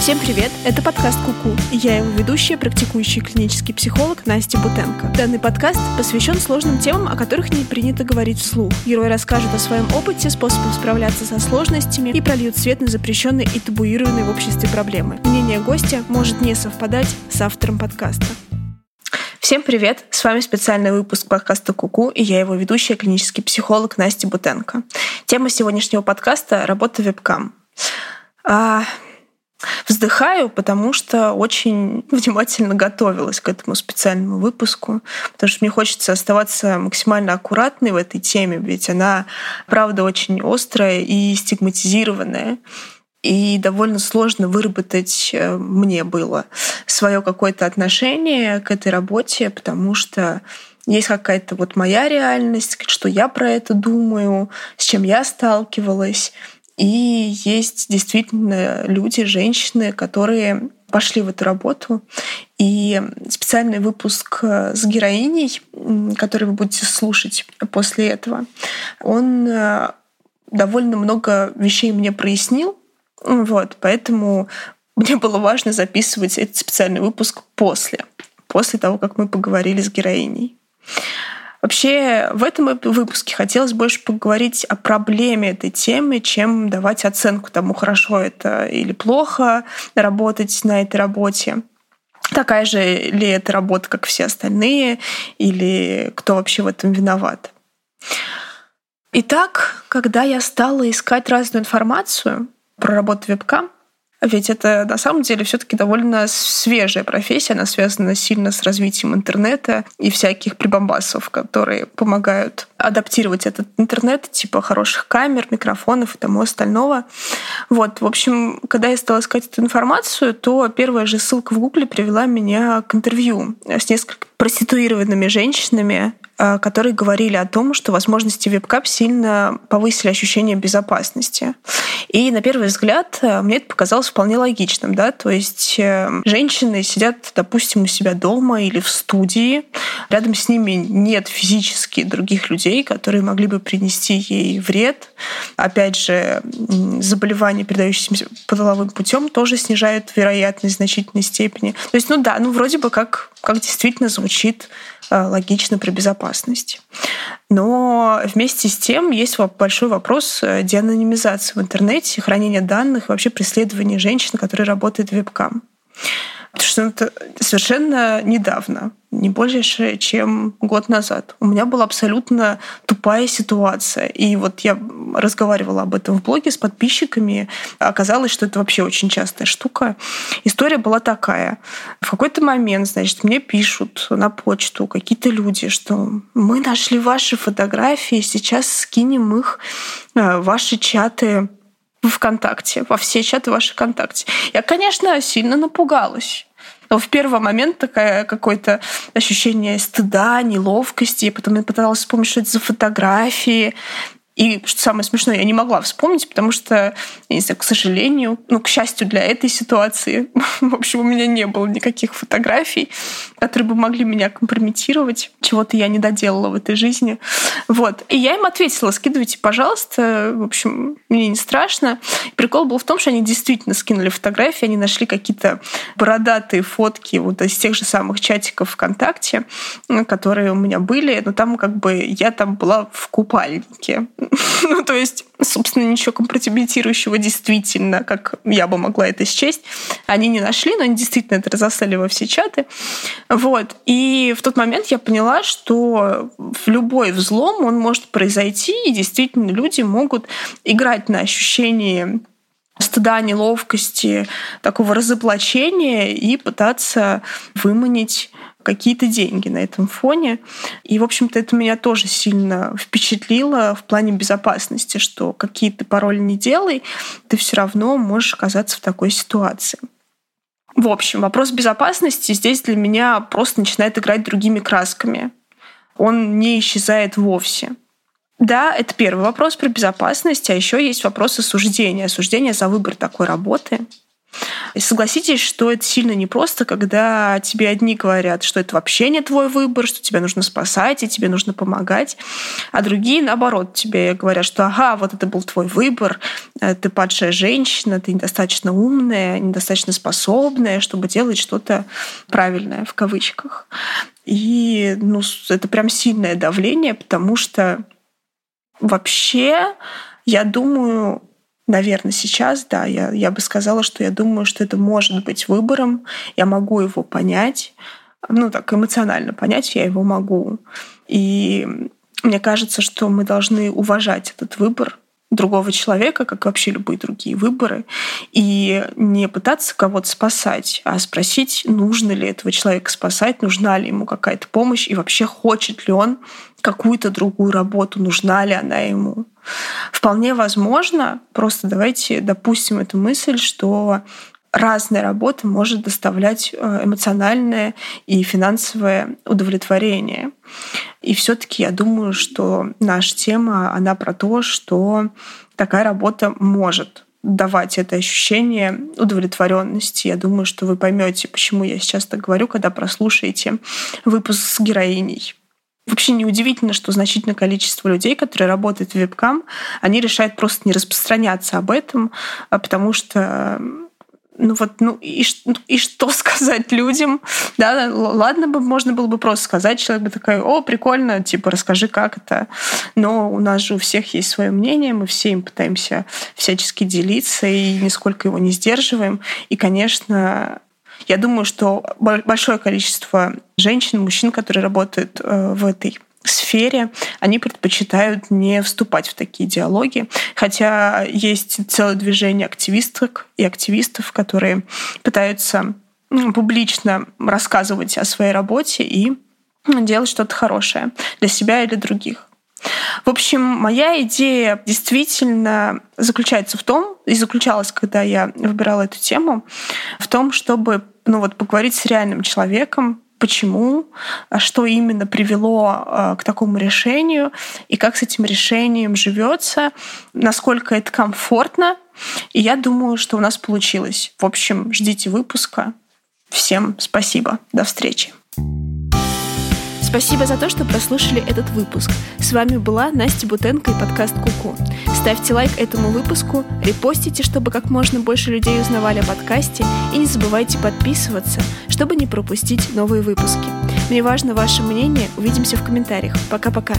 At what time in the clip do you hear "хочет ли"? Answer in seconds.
335.26-335.92